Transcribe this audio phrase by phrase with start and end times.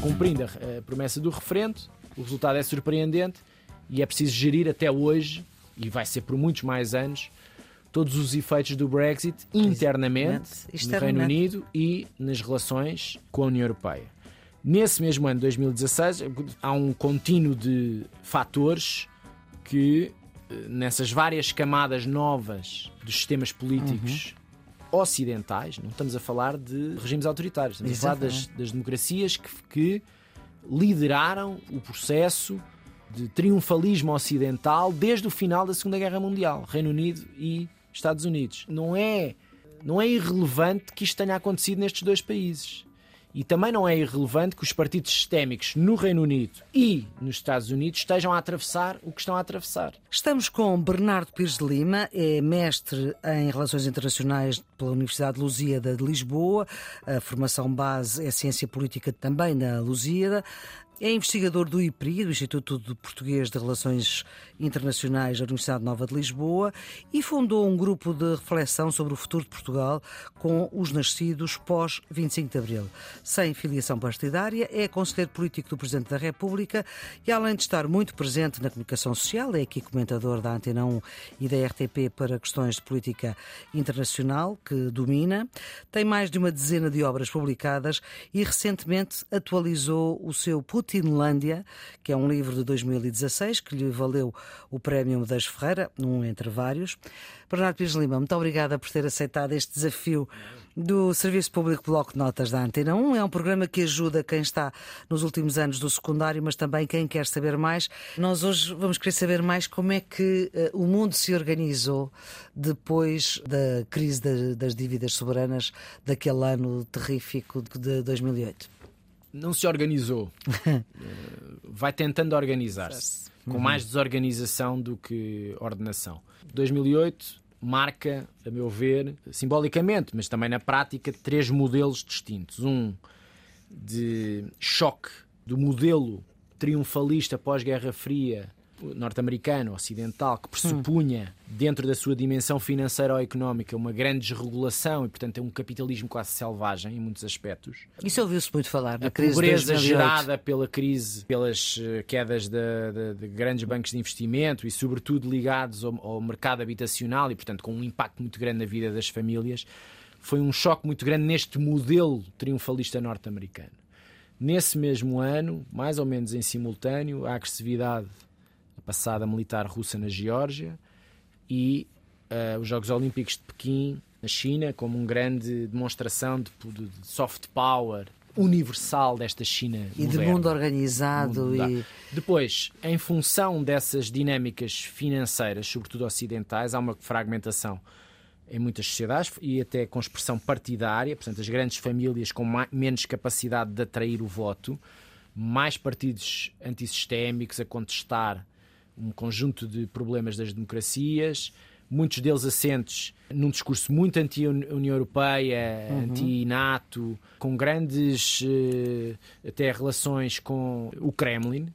[0.00, 1.80] Cumprindo a promessa do referendo,
[2.16, 3.40] o resultado é surpreendente
[3.88, 5.44] e é preciso gerir até hoje,
[5.76, 7.30] e vai ser por muitos mais anos,
[7.92, 10.50] todos os efeitos do Brexit internamente
[10.86, 14.04] no Reino Unido e nas relações com a União Europeia.
[14.64, 16.24] Nesse mesmo ano, 2016,
[16.62, 19.08] há um contínuo de fatores
[19.64, 20.21] que, eh,
[20.68, 24.34] nessas várias camadas novas dos sistemas políticos
[24.92, 25.00] uhum.
[25.00, 28.26] ocidentais, não estamos a falar de regimes autoritários, estamos Exatamente.
[28.26, 30.02] a falar das, das democracias que, que
[30.68, 32.60] lideraram o processo
[33.10, 38.64] de triunfalismo ocidental desde o final da Segunda Guerra Mundial, Reino Unido e Estados Unidos.
[38.68, 39.34] Não é,
[39.84, 42.86] não é irrelevante que isto tenha acontecido nestes dois países.
[43.34, 47.70] E também não é irrelevante que os partidos sistémicos no Reino Unido e nos Estados
[47.70, 49.94] Unidos estejam a atravessar o que estão a atravessar.
[50.10, 55.96] Estamos com Bernardo Pires de Lima, é mestre em Relações Internacionais pela Universidade de Lusíada
[55.96, 56.66] de Lisboa.
[57.06, 60.44] A formação base é Ciência Política também na Lusíada.
[61.04, 64.24] É investigador do IPRI, do Instituto de Português de Relações
[64.60, 66.72] Internacionais da Universidade Nova de Lisboa,
[67.12, 70.00] e fundou um grupo de reflexão sobre o futuro de Portugal
[70.38, 72.90] com os nascidos pós 25 de Abril.
[73.24, 76.86] Sem filiação partidária, é conselheiro político do Presidente da República
[77.26, 81.00] e, além de estar muito presente na comunicação social, é aqui comentador da Antena 1
[81.40, 83.36] e da RTP para questões de política
[83.74, 85.48] internacional, que domina.
[85.90, 88.00] Tem mais de uma dezena de obras publicadas
[88.32, 91.64] e recentemente atualizou o seu Putin Tinlândia,
[92.02, 94.34] que é um livro de 2016 que lhe valeu
[94.70, 96.98] o Prémio Medeiros Ferreira, um entre vários.
[97.50, 100.28] Bernardo Pires Lima, muito obrigada por ter aceitado este desafio
[100.76, 103.16] do Serviço Público Bloco de Notas da Antena 1.
[103.16, 104.70] É um programa que ajuda quem está
[105.08, 107.88] nos últimos anos do secundário, mas também quem quer saber mais.
[108.18, 112.12] Nós hoje vamos querer saber mais como é que uh, o mundo se organizou
[112.54, 115.72] depois da crise de, das dívidas soberanas
[116.04, 118.81] daquele ano terrífico de 2008
[119.32, 120.30] não se organizou.
[120.66, 120.82] Eh,
[121.64, 123.58] vai tentando organizar-se, com uhum.
[123.58, 126.20] mais desorganização do que ordenação.
[126.54, 132.58] 2008 marca, a meu ver, simbolicamente, mas também na prática, três modelos distintos.
[132.60, 132.92] Um
[133.70, 135.10] de choque
[135.46, 136.22] do modelo
[136.58, 138.50] triunfalista pós-Guerra Fria
[138.94, 145.08] norte-americano, ocidental, que pressupunha, dentro da sua dimensão financeira ou económica, uma grande desregulação e,
[145.08, 147.86] portanto, é um capitalismo quase selvagem em muitos aspectos.
[148.02, 152.58] Isso ouviu-se muito falar da crise pobreza gerada pela crise, pelas eh, quedas de,
[152.92, 157.62] de, de, grandes bancos de investimento e, sobretudo, ligados ao, ao mercado habitacional e, portanto,
[157.62, 159.64] com um impacto muito grande na vida das famílias,
[160.18, 163.82] foi um choque muito grande neste modelo triunfalista norte-americano.
[164.38, 168.31] Nesse mesmo ano, mais ou menos em simultâneo, a agressividade a
[168.84, 170.78] passada militar russa na Geórgia
[171.48, 171.86] e
[172.30, 177.06] uh, os Jogos Olímpicos de Pequim na China como uma grande demonstração de, de, de,
[177.06, 178.06] soft power
[178.36, 180.24] universal desta China e moderna.
[180.24, 186.96] de mundo organizado mundo, e depois em função dessas dinâmicas financeiras sobretudo ocidentais há uma
[186.98, 187.78] fragmentação
[188.50, 193.04] em muitas sociedades e até com expressão partidária portanto as grandes famílias com mais, menos
[193.04, 194.80] capacidade de atrair o voto
[195.34, 198.46] mais partidos antissistémicos a contestar
[198.96, 201.52] um conjunto de problemas das democracias,
[201.92, 205.98] muitos deles assentes num discurso muito anti-União Europeia, uhum.
[206.04, 209.14] anti-NATO, com grandes eh,
[209.46, 211.68] até relações com o Kremlin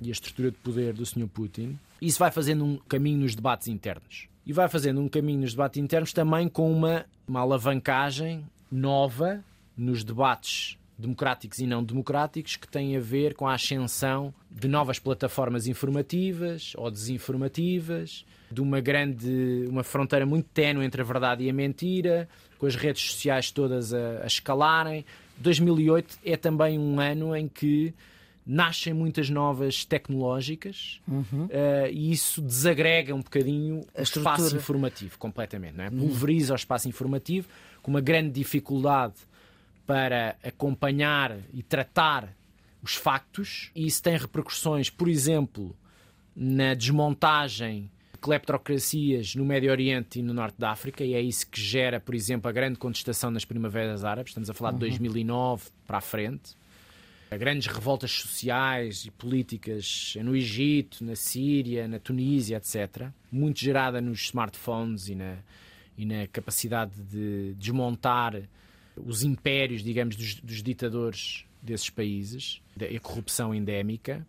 [0.00, 1.28] e a estrutura de poder do Sr.
[1.28, 1.78] Putin.
[2.00, 4.28] Isso vai fazendo um caminho nos debates internos.
[4.46, 9.44] E vai fazendo um caminho nos debates internos também com uma, uma alavancagem nova
[9.76, 14.98] nos debates democráticos e não democráticos que têm a ver com a ascensão de novas
[14.98, 21.50] plataformas informativas ou desinformativas, de uma grande, uma fronteira muito ténue entre a verdade e
[21.50, 22.28] a mentira,
[22.58, 25.04] com as redes sociais todas a, a escalarem.
[25.38, 27.94] 2008 é também um ano em que
[28.44, 31.44] nascem muitas novas tecnológicas uhum.
[31.44, 31.50] uh,
[31.90, 35.88] e isso desagrega um bocadinho o espaço informativo completamente, não é?
[35.88, 35.98] Uhum.
[35.98, 37.46] pulveriza o espaço informativo
[37.82, 39.14] com uma grande dificuldade
[39.90, 42.32] para acompanhar e tratar
[42.80, 45.76] os factos, e isso tem repercussões, por exemplo,
[46.34, 51.44] na desmontagem de cleptocracias no Médio Oriente e no Norte da África, e é isso
[51.44, 54.30] que gera, por exemplo, a grande contestação nas primaveras árabes.
[54.30, 55.70] Estamos a falar de 2009 uhum.
[55.88, 56.56] para a frente.
[57.36, 63.08] Grandes revoltas sociais e políticas no Egito, na Síria, na Tunísia, etc.
[63.30, 65.38] Muito gerada nos smartphones e na,
[65.98, 68.40] e na capacidade de desmontar
[69.06, 74.26] os impérios, digamos, dos, dos ditadores desses países, a corrupção endémica.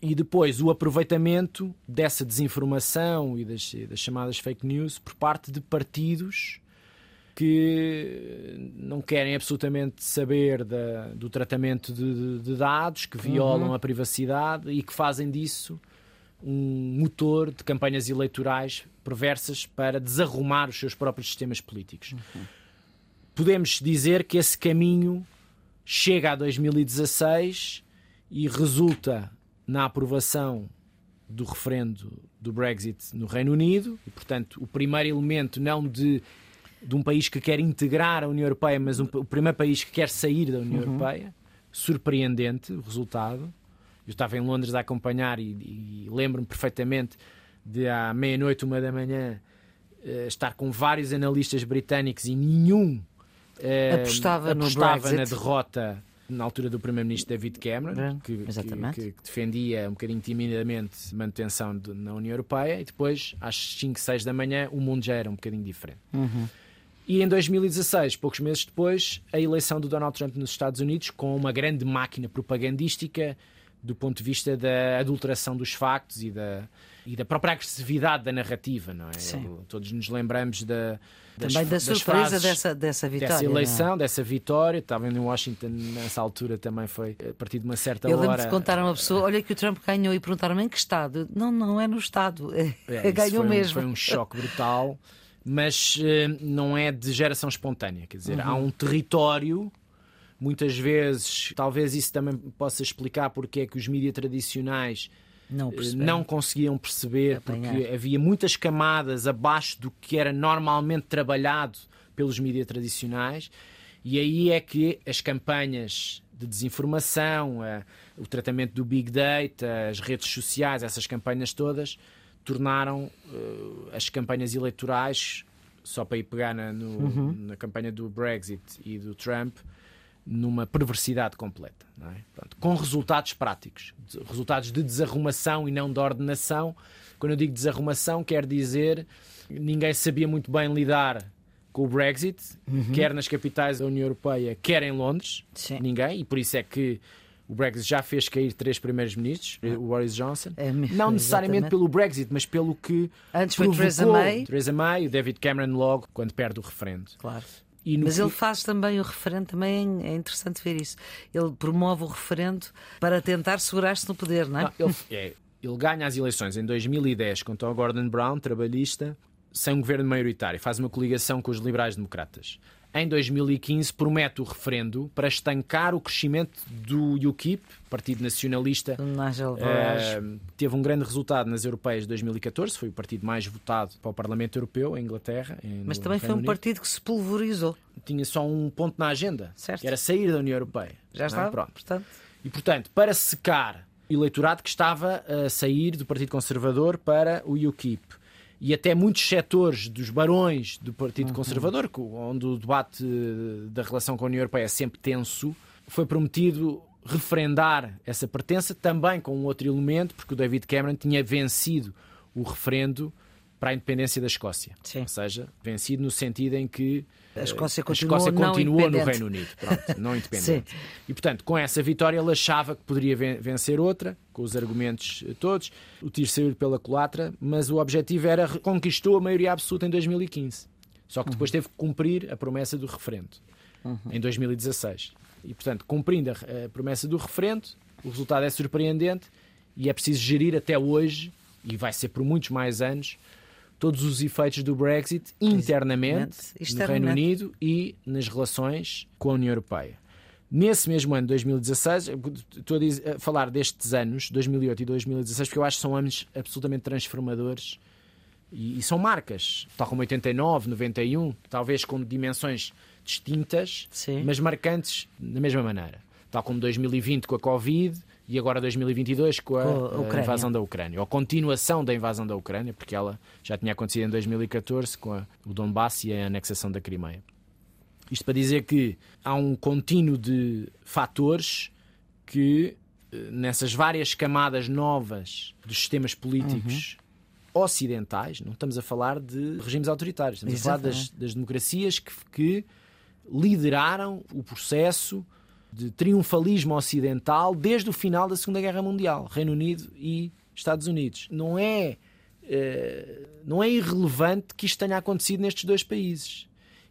[0.00, 5.60] e depois o aproveitamento dessa desinformação e das, das chamadas fake news por parte de
[5.60, 6.60] partidos
[7.38, 13.74] que não querem absolutamente saber da, do tratamento de, de, dados, que violam uhum.
[13.74, 15.80] a privacidade e que fazem disso
[16.42, 22.12] um motor de campanhas eleitorais perversas para desarrumar os seus próprios sistemas políticos.
[22.12, 22.42] Uhum.
[23.38, 25.24] Podemos dizer que esse caminho
[25.84, 27.84] chega a 2016
[28.28, 29.30] e resulta
[29.64, 30.68] na aprovação
[31.28, 36.20] do referendo do Brexit no Reino Unido, e, portanto, o primeiro elemento não de
[36.82, 39.92] de um país que quer integrar a União Europeia, mas um, o primeiro país que
[39.92, 40.94] quer sair da União uhum.
[40.94, 41.32] Europeia.
[41.70, 43.52] Surpreendente o resultado.
[44.04, 47.16] Eu estava em Londres a acompanhar e, e lembro-me perfeitamente
[47.64, 49.40] de à meia-noite, uma da manhã,
[50.02, 53.00] uh, estar com vários analistas britânicos e nenhum
[53.94, 59.92] apostava, apostava na derrota na altura do Primeiro-Ministro David Cameron, que, que, que, defendia um
[59.92, 64.68] bocadinho timidamente a manutenção de, na União Europeia, e depois, às 5, 6 da manhã,
[64.70, 66.00] o mundo já era um bocadinho diferente.
[66.12, 66.46] Uhum.
[67.06, 71.34] E em 2016, poucos meses depois, a eleição do Donald Trump nos Estados Unidos, com
[71.34, 73.34] uma grande máquina propagandística
[73.88, 76.68] do ponto de vista da adulteração dos factos e da,
[77.06, 79.14] e da própria agressividade da narrativa, não é?
[79.14, 79.58] Sim.
[79.66, 81.00] Todos nos lembramos da,
[81.38, 83.34] das, também da surpresa dessa, dessa vitória.
[83.34, 83.96] Dessa eleição, é?
[83.96, 84.78] dessa vitória.
[84.78, 88.26] Estava em Washington nessa altura também foi a partir de uma certa Eu hora.
[88.26, 90.68] Eu lembro de contar a uma pessoa: olha que o Trump ganhou e perguntaram-me em
[90.68, 91.26] que Estado.
[91.34, 92.52] Não, não é no Estado.
[92.54, 92.74] É,
[93.10, 93.80] ganhou foi mesmo.
[93.80, 94.98] Um, foi um choque brutal
[95.50, 98.06] mas uh, não é de geração espontânea.
[98.06, 98.44] Quer dizer, uhum.
[98.44, 99.72] há um território.
[100.40, 105.10] Muitas vezes, talvez isso também possa explicar porque é que os mídias tradicionais
[105.50, 107.72] não, eh, não, conseguiam perceber, Apanhar.
[107.72, 111.78] porque havia muitas camadas abaixo do que era normalmente trabalhado
[112.14, 113.50] pelos mídias tradicionais,
[114.04, 117.82] e aí é que as campanhas de desinformação, a,
[118.16, 121.98] o tratamento do Big Data, as redes sociais, essas campanhas todas,
[122.44, 125.44] tornaram uh, as campanhas eleitorais,
[125.82, 127.32] só para ir pegar na, no, uhum.
[127.32, 129.56] na campanha do Brexit e do Trump,
[130.28, 131.86] numa perversidade completa.
[132.00, 132.20] É?
[132.34, 133.94] Pronto, com resultados práticos,
[134.28, 136.76] resultados de desarrumação e não de ordenação.
[137.18, 139.06] Quando eu digo desarrumação, quer dizer
[139.48, 141.24] ninguém sabia muito bem lidar
[141.72, 142.92] com o Brexit, uhum.
[142.92, 145.44] quer nas capitais da União Europeia, quer em Londres.
[145.54, 145.78] Sim.
[145.80, 147.00] Ninguém, e por isso é que
[147.48, 150.50] o Brexit já fez cair três primeiros ministros, o Boris Johnson.
[150.56, 151.70] É, não necessariamente exatamente.
[151.70, 153.10] pelo Brexit, mas pelo que.
[153.32, 154.44] Antes foi Theresa May.
[154.44, 157.10] Theresa May, o David Cameron logo, quando perde o referendo.
[157.18, 157.44] Claro.
[157.96, 160.96] Mas ele faz também o referendo, também é interessante ver isso.
[161.32, 162.66] Ele promove o referendo
[163.00, 164.62] para tentar segurar-se no poder, não é?
[164.64, 165.32] Não, ele, é,
[165.62, 169.16] ele ganha as eleições em 2010 contra o Gordon Brown, trabalhista,
[169.52, 170.60] sem um governo maioritário.
[170.60, 172.58] Faz uma coligação com os liberais-democratas
[173.00, 178.96] em 2015 promete o referendo para estancar o crescimento do UKIP, Partido Nacionalista.
[179.00, 184.10] Uh, teve um grande resultado nas europeias de 2014, foi o partido mais votado para
[184.10, 185.58] o Parlamento Europeu, em Inglaterra.
[185.62, 186.46] Em, Mas também foi um Unido.
[186.46, 187.76] partido que se pulverizou.
[188.04, 189.80] Tinha só um ponto na agenda, certo.
[189.80, 190.92] que era sair da União Europeia.
[191.12, 191.46] Já está.
[191.46, 191.50] É?
[191.50, 191.72] Pronto.
[191.72, 192.04] Portanto...
[192.44, 197.54] E, portanto, para secar o eleitorado que estava a sair do Partido Conservador para o
[197.54, 198.17] UKIP
[198.60, 201.34] e até muitos setores dos barões do Partido uhum.
[201.34, 203.04] Conservador, onde o debate
[203.70, 205.54] da relação com a União Europeia é sempre tenso,
[205.86, 211.22] foi prometido referendar essa pertença também com um outro elemento, porque o David Cameron tinha
[211.22, 211.94] vencido
[212.34, 213.12] o referendo
[213.58, 214.74] para a independência da Escócia.
[214.82, 215.00] Sim.
[215.00, 217.04] Ou seja, vencido no sentido em que
[217.36, 220.74] a Escócia continua, a Escócia continua no Reino Unido, pronto, não independente.
[221.08, 225.70] e, portanto, com essa vitória, ele achava que poderia vencer outra, com os argumentos todos,
[226.02, 230.66] o tiro saiu pela culatra, mas o objetivo era conquistou a maioria absoluta em 2015.
[231.06, 231.52] Só que depois uhum.
[231.52, 233.30] teve que cumprir a promessa do referendo
[233.84, 233.98] uhum.
[234.10, 235.12] em 2016.
[235.44, 236.32] E, portanto, cumprindo a,
[236.64, 237.68] a promessa do referendo,
[238.04, 239.28] o resultado é surpreendente
[239.76, 241.32] e é preciso gerir até hoje,
[241.64, 243.18] e vai ser por muitos mais anos,
[243.78, 246.36] todos os efeitos do Brexit internamente
[246.74, 249.98] no Reino Unido e nas relações com a União Europeia.
[250.50, 252.10] Nesse mesmo ano, 2016,
[252.56, 255.94] estou a, dizer, a, falar destes anos, 2008 e 2016, porque eu acho que são
[255.94, 257.78] anos absolutamente transformadores
[258.50, 262.72] e, e, são marcas, tal como 89, 91, talvez com dimensões
[263.04, 264.22] distintas, Sim.
[264.24, 266.00] mas marcantes da mesma maneira.
[266.30, 270.60] Tal como 2020 com a Covid, e agora 2022 com a, com a invasão da
[270.60, 275.14] Ucrânia, ou continuação da invasão da Ucrânia, porque ela já tinha acontecido em 2014 com
[275.14, 277.22] a, o Donbass e a anexação da Crimeia.
[278.10, 281.70] Isto para dizer que há um contínuo de fatores
[282.26, 282.76] que,
[283.10, 286.98] eh, nessas várias camadas novas dos sistemas políticos
[287.54, 287.62] uhum.
[287.62, 290.88] ocidentais, não estamos a falar de regimes autoritários, estamos Exatamente.
[290.88, 292.64] a falar das, das democracias que, que
[293.30, 295.24] lideraram o processo
[295.72, 301.28] de triunfalismo ocidental desde o final da Segunda Guerra Mundial, Reino Unido e Estados Unidos.
[301.30, 301.96] Não é,
[302.48, 306.46] eh, não é irrelevante que isto tenha acontecido nestes dois países.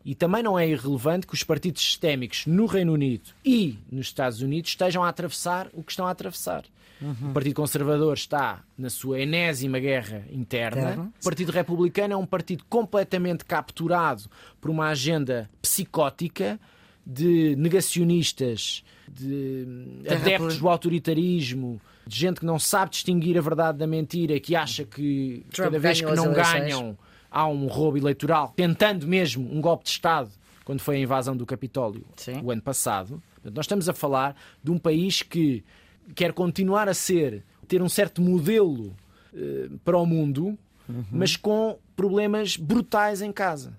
[0.06, 4.42] E também não é irrelevante que os partidos sistémicos no Reino Unido e nos Estados
[4.42, 6.64] Unidos estejam a atravessar o que estão a atravessar.
[7.02, 7.30] Uhum.
[7.30, 11.12] O Partido Conservador está na sua enésima guerra interna.
[11.20, 14.24] O Partido Republicano é um partido completamente capturado
[14.60, 16.60] por uma agenda psicótica
[17.10, 19.66] de negacionistas, de
[20.10, 24.84] adeptos do autoritarismo, de gente que não sabe distinguir a verdade da mentira, que acha
[24.84, 26.98] que Trump cada vez que não ganham
[27.32, 30.30] há um roubo eleitoral, tentando mesmo um golpe de Estado,
[30.66, 32.42] quando foi a invasão do Capitólio Sim.
[32.44, 33.24] o ano passado.
[33.42, 35.64] Nós estamos a falar de um país que
[36.14, 38.94] quer continuar a ser, ter um certo modelo
[39.34, 40.58] uh, para o mundo,
[40.90, 41.06] uhum.
[41.10, 43.78] mas com problemas brutais em casa.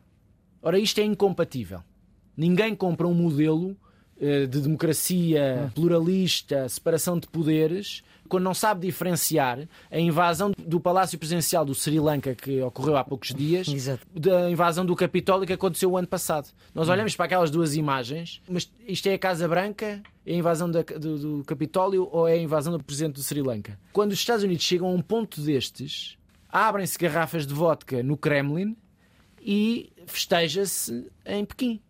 [0.63, 1.83] Ora, isto é incompatível.
[2.39, 3.77] Ninguém compra um modelo
[4.17, 5.71] uh, de democracia uhum.
[5.71, 11.99] pluralista, separação de poderes, quando não sabe diferenciar a invasão do Palácio Presidencial do Sri
[11.99, 14.07] Lanka, que ocorreu há poucos dias, Exato.
[14.15, 16.49] da invasão do Capitólio, que aconteceu o ano passado.
[16.73, 16.93] Nós hum.
[16.93, 20.83] olhamos para aquelas duas imagens, mas isto é a Casa Branca, é a invasão da,
[20.83, 23.77] do, do Capitólio ou é a invasão do Presidente do Sri Lanka?
[23.93, 26.17] Quando os Estados Unidos chegam a um ponto destes,
[26.49, 28.77] abrem-se garrafas de vodka no Kremlin
[29.43, 31.81] e festeja-se em Pequim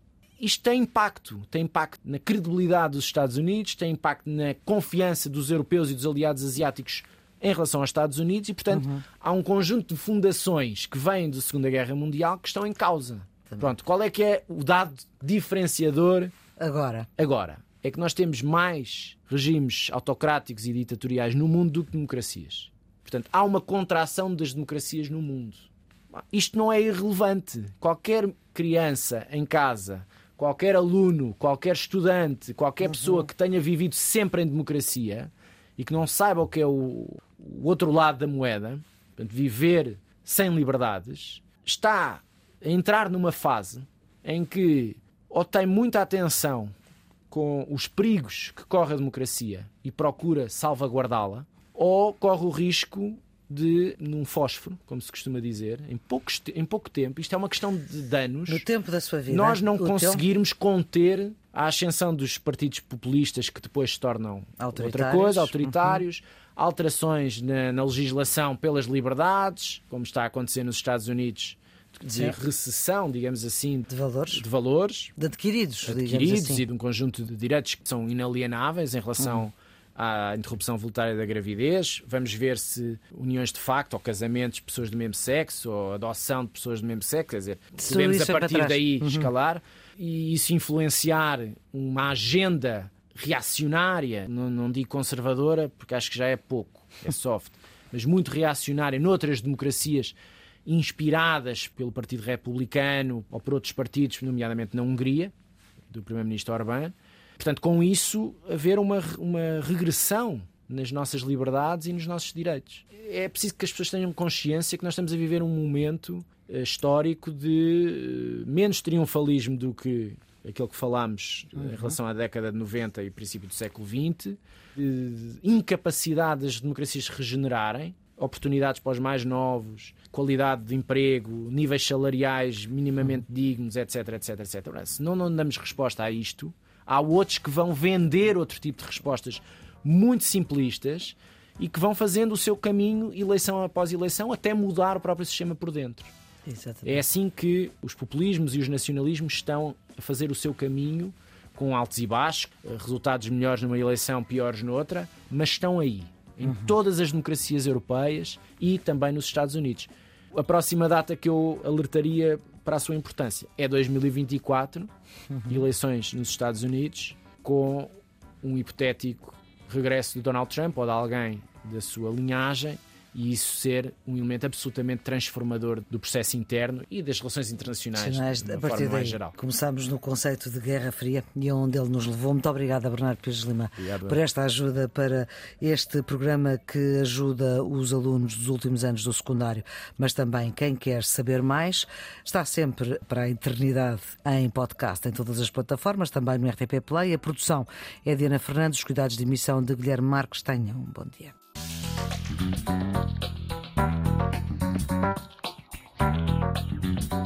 [0.40, 1.40] isto tem impacto.
[1.50, 6.06] Tem impacto na credibilidade dos Estados Unidos, tem impacto na confiança dos europeus e dos
[6.06, 7.02] aliados asiáticos
[7.40, 9.00] em relação aos Estados Unidos e, portanto, uhum.
[9.20, 13.20] há um conjunto de fundações que vêm da Segunda Guerra Mundial que estão em causa.
[13.48, 13.60] Também.
[13.60, 16.28] Pronto, qual é que é o dado diferenciador
[16.58, 17.08] agora?
[17.16, 22.70] Agora é que nós temos mais regimes autocráticos e ditatoriais no mundo do que democracias.
[23.02, 25.56] Portanto, há uma contração das democracias no mundo.
[26.32, 27.64] Isto não é irrelevante.
[27.78, 30.06] Qualquer criança em casa
[30.38, 32.92] qualquer aluno, qualquer estudante, qualquer uhum.
[32.92, 35.30] pessoa que tenha vivido sempre em democracia
[35.76, 38.78] e que não saiba o que é o, o outro lado da moeda,
[39.08, 42.22] portanto, viver sem liberdades, está
[42.64, 43.82] a entrar numa fase
[44.24, 44.96] em que
[45.28, 46.70] ou tem muita atenção
[47.28, 53.18] com os perigos que corre a democracia e procura salvaguardá-la, ou corre o risco
[53.50, 57.48] de num fósforo, como se costuma dizer, em, poucos, em pouco tempo, isto é uma
[57.48, 58.48] questão de danos.
[58.48, 59.36] No tempo da sua vida.
[59.36, 60.58] Nós não conseguirmos teu...
[60.58, 66.62] conter a ascensão dos partidos populistas que depois se tornam outra coisa, autoritários, uhum.
[66.64, 71.56] alterações na, na, legislação pelas liberdades, como está a acontecer nos Estados Unidos.
[72.04, 72.30] De Sim.
[72.30, 76.62] recessão, digamos assim, de valores, de, valores, de adquiridos, adquiridos assim.
[76.62, 79.52] e de um conjunto de direitos que são inalienáveis em relação uhum
[79.98, 84.90] à interrupção voluntária da gravidez, vamos ver se uniões de facto ou casamentos de pessoas
[84.90, 88.68] do mesmo sexo ou adoção de pessoas do mesmo sexo, quer dizer, podemos a partir
[88.68, 89.08] daí uhum.
[89.08, 89.60] escalar.
[89.98, 91.40] E isso influenciar
[91.72, 97.52] uma agenda reacionária, não, não digo conservadora, porque acho que já é pouco, é soft,
[97.92, 100.14] mas muito reacionária noutras democracias
[100.64, 105.32] inspiradas pelo Partido Republicano ou por outros partidos, nomeadamente na Hungria,
[105.90, 106.92] do Primeiro-Ministro Orbán,
[107.38, 112.84] Portanto, com isso, haver uma, uma regressão nas nossas liberdades e nos nossos direitos.
[113.08, 116.56] É preciso que as pessoas tenham consciência que nós estamos a viver um momento uh,
[116.58, 120.14] histórico de uh, menos triunfalismo do que
[120.46, 121.72] aquilo que falámos uhum.
[121.72, 124.36] em relação à década de 90 e princípio do século XX,
[124.76, 131.86] de incapacidade das democracias se regenerarem, oportunidades para os mais novos, qualidade de emprego, níveis
[131.86, 134.86] salariais minimamente dignos, etc, etc, etc.
[134.86, 136.52] Se não, não damos resposta a isto,
[136.88, 139.42] Há outros que vão vender outro tipo de respostas
[139.84, 141.14] muito simplistas
[141.60, 145.54] e que vão fazendo o seu caminho, eleição após eleição, até mudar o próprio sistema
[145.54, 146.06] por dentro.
[146.46, 146.90] Exatamente.
[146.90, 151.12] É assim que os populismos e os nacionalismos estão a fazer o seu caminho,
[151.54, 156.04] com altos e baixos, resultados melhores numa eleição, piores noutra, mas estão aí,
[156.38, 156.56] em uhum.
[156.66, 159.88] todas as democracias europeias e também nos Estados Unidos.
[160.34, 163.48] A próxima data que eu alertaria para a sua importância.
[163.56, 164.86] É 2024,
[165.30, 165.40] uhum.
[165.50, 167.90] eleições nos Estados Unidos, com
[168.44, 169.32] um hipotético
[169.70, 172.78] regresso de Donald Trump ou de alguém da sua linhagem
[173.14, 178.52] e isso ser um elemento absolutamente transformador do processo interno e das relações internacionais de
[178.52, 179.32] uma a forma mais geral.
[179.36, 182.32] Começamos no conceito de Guerra Fria e onde ele nos levou.
[182.32, 184.06] Muito obrigada, Bernardo Pires Lima, Obrigado.
[184.06, 185.28] por esta ajuda para
[185.60, 189.64] este programa que ajuda os alunos dos últimos anos do secundário,
[189.96, 191.86] mas também quem quer saber mais,
[192.24, 197.14] está sempre para a eternidade em podcast, em todas as plataformas, também no RTP Play.
[197.14, 197.66] A produção
[198.04, 200.42] é de Ana Fernandes, os cuidados de emissão de Guilherme Marques.
[200.42, 201.47] Tenham um bom dia.
[206.78, 207.17] Música